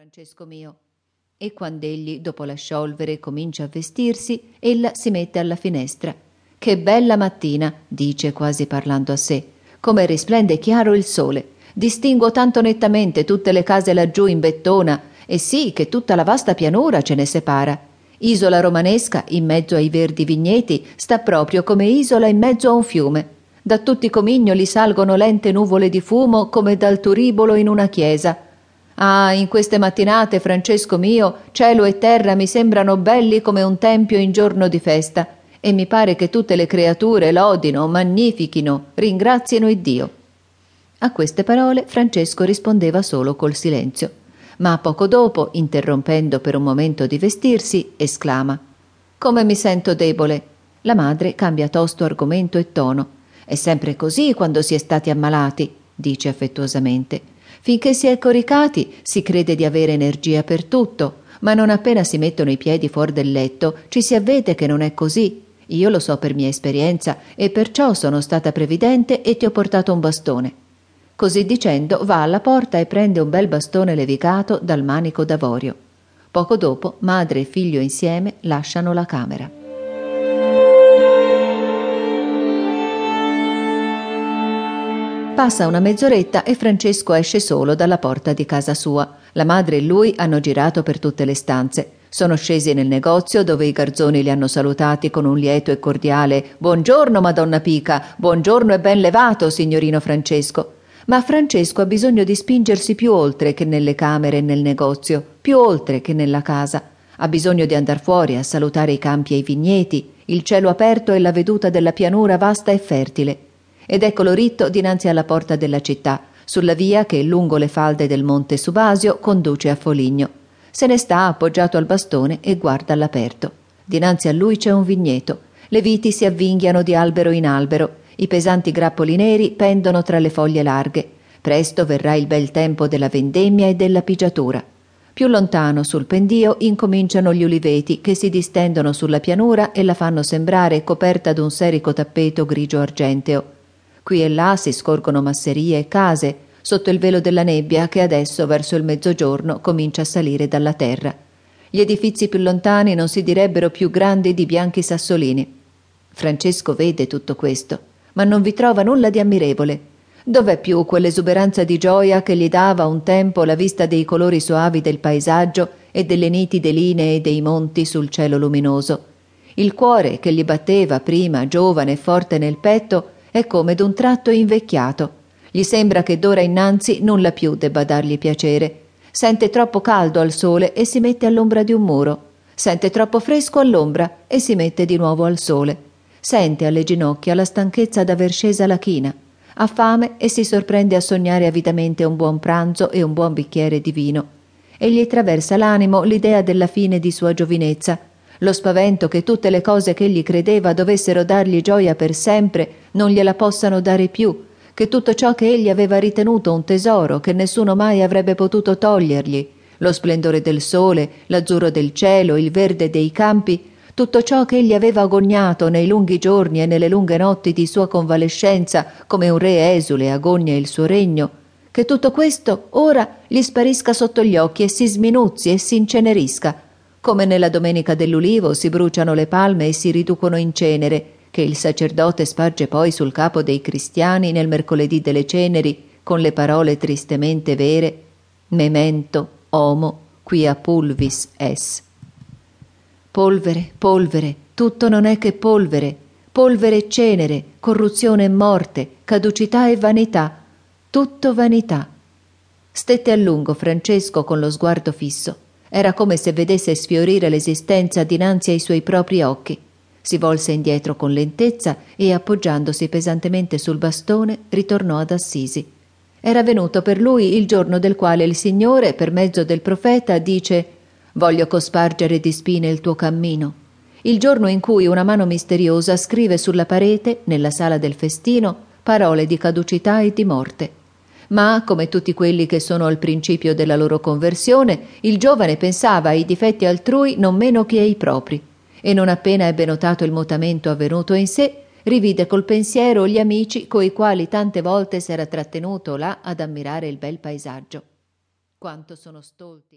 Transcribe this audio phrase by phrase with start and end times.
[0.00, 0.76] Francesco mio.
[1.36, 6.14] E quand'egli, dopo la sciolvere, comincia a vestirsi, ella si mette alla finestra.
[6.56, 9.44] Che bella mattina, dice quasi parlando a sé.
[9.78, 11.48] Come risplende chiaro il sole.
[11.74, 16.54] Distinguo tanto nettamente tutte le case laggiù in bettona, e sì che tutta la vasta
[16.54, 17.78] pianura ce ne separa.
[18.20, 22.84] Isola romanesca, in mezzo ai verdi vigneti, sta proprio come isola in mezzo a un
[22.84, 23.28] fiume.
[23.60, 28.48] Da tutti i comignoli salgono lente nuvole di fumo come dal turibolo in una chiesa
[29.02, 34.18] Ah, in queste mattinate, Francesco mio, cielo e terra mi sembrano belli come un tempio
[34.18, 35.26] in giorno di festa,
[35.58, 40.10] e mi pare che tutte le creature lodino, magnifichino, ringrazino il Dio.
[40.98, 44.10] A queste parole Francesco rispondeva solo col silenzio,
[44.58, 48.58] ma poco dopo, interrompendo per un momento di vestirsi, esclama
[49.16, 50.42] Come mi sento debole.
[50.82, 53.08] La madre cambia tosto argomento e tono.
[53.46, 57.38] È sempre così quando si è stati ammalati, dice affettuosamente.
[57.60, 62.18] Finché si è coricati si crede di avere energia per tutto, ma non appena si
[62.18, 65.42] mettono i piedi fuori del letto ci si avvede che non è così.
[65.66, 69.92] Io lo so per mia esperienza e perciò sono stata previdente e ti ho portato
[69.92, 70.54] un bastone.
[71.14, 75.76] Così dicendo va alla porta e prende un bel bastone levigato dal manico d'avorio.
[76.30, 79.59] Poco dopo madre e figlio insieme lasciano la camera.
[85.40, 89.16] Passa una mezz'oretta e Francesco esce solo dalla porta di casa sua.
[89.32, 91.92] La madre e lui hanno girato per tutte le stanze.
[92.10, 96.44] Sono scesi nel negozio dove i garzoni li hanno salutati con un lieto e cordiale
[96.58, 100.74] Buongiorno, Madonna Pica, buongiorno e ben levato, signorino Francesco.
[101.06, 105.56] Ma Francesco ha bisogno di spingersi più oltre che nelle camere e nel negozio, più
[105.56, 106.82] oltre che nella casa.
[107.16, 111.14] Ha bisogno di andar fuori a salutare i campi e i vigneti, il cielo aperto
[111.14, 113.48] e la veduta della pianura vasta e fertile
[113.86, 118.24] ed eccolo ritto dinanzi alla porta della città, sulla via che lungo le falde del
[118.24, 120.28] monte Subasio conduce a Foligno.
[120.70, 123.52] Se ne sta appoggiato al bastone e guarda all'aperto.
[123.84, 125.40] Dinanzi a lui c'è un vigneto.
[125.68, 130.30] Le viti si avvinghiano di albero in albero, i pesanti grappoli neri pendono tra le
[130.30, 131.08] foglie larghe.
[131.40, 134.62] Presto verrà il bel tempo della vendemmia e della pigiatura.
[135.12, 140.22] Più lontano, sul pendio, incominciano gli uliveti che si distendono sulla pianura e la fanno
[140.22, 143.44] sembrare coperta d'un serico tappeto grigio argenteo.
[144.10, 148.44] Qui e là si scorgono masserie e case, sotto il velo della nebbia che adesso,
[148.44, 151.14] verso il mezzogiorno, comincia a salire dalla terra.
[151.70, 155.60] Gli edifizi più lontani non si direbbero più grandi di bianchi sassolini.
[156.08, 157.78] Francesco vede tutto questo,
[158.14, 159.80] ma non vi trova nulla di ammirevole.
[160.24, 164.80] Dov'è più quell'esuberanza di gioia che gli dava un tempo la vista dei colori soavi
[164.80, 169.04] del paesaggio e delle nitide linee dei monti sul cielo luminoso?
[169.54, 174.30] Il cuore che gli batteva prima, giovane e forte nel petto, è come d'un tratto
[174.30, 175.18] invecchiato.
[175.50, 178.82] Gli sembra che d'ora innanzi nulla più debba dargli piacere.
[179.10, 182.28] Sente troppo caldo al sole e si mette all'ombra di un muro.
[182.54, 185.76] Sente troppo fresco all'ombra e si mette di nuovo al sole.
[186.20, 189.12] Sente alle ginocchia la stanchezza d'aver scesa la china.
[189.54, 193.80] Ha fame e si sorprende a sognare avidamente un buon pranzo e un buon bicchiere
[193.80, 194.26] di vino.
[194.78, 197.98] E gli traversa l'animo l'idea della fine di sua giovinezza
[198.42, 203.10] lo spavento che tutte le cose che egli credeva dovessero dargli gioia per sempre non
[203.10, 207.74] gliela possano dare più, che tutto ciò che egli aveva ritenuto un tesoro che nessuno
[207.76, 209.48] mai avrebbe potuto togliergli,
[209.78, 214.72] lo splendore del sole, l'azzurro del cielo, il verde dei campi, tutto ciò che egli
[214.72, 219.74] aveva agognato nei lunghi giorni e nelle lunghe notti di sua convalescenza, come un re
[219.74, 221.30] esule agogna il suo regno,
[221.70, 226.68] che tutto questo ora gli sparisca sotto gli occhi e si sminuzzi e si incenerisca,
[227.00, 231.56] come nella domenica dell'ulivo si bruciano le palme e si riducono in cenere, che il
[231.56, 237.56] sacerdote sparge poi sul capo dei cristiani nel mercoledì delle ceneri, con le parole tristemente
[237.56, 238.02] vere
[238.48, 241.82] Memento, homo, quia pulvis es.
[243.12, 245.96] Polvere, polvere, tutto non è che polvere,
[246.32, 250.42] polvere e cenere, corruzione e morte, caducità e vanità,
[250.90, 251.88] tutto vanità.
[252.72, 255.36] Stette a lungo Francesco con lo sguardo fisso.
[255.72, 259.56] Era come se vedesse sfiorire l'esistenza dinanzi ai suoi propri occhi.
[260.02, 265.64] Si volse indietro con lentezza e, appoggiandosi pesantemente sul bastone, ritornò ad Assisi.
[266.18, 270.66] Era venuto per lui il giorno del quale il Signore, per mezzo del profeta, dice
[271.12, 273.54] Voglio cospargere di spine il tuo cammino.
[274.02, 279.24] Il giorno in cui una mano misteriosa scrive sulla parete, nella sala del festino, parole
[279.24, 280.78] di caducità e di morte
[281.30, 286.24] ma, come tutti quelli che sono al principio della loro conversione, il giovane pensava ai
[286.24, 288.42] difetti altrui non meno che ai propri,
[288.80, 293.66] e non appena ebbe notato il mutamento avvenuto in sé, rivide col pensiero gli amici
[293.66, 297.82] coi quali tante volte s'era trattenuto là ad ammirare il bel paesaggio.
[298.58, 299.68] Quanto sono stolti.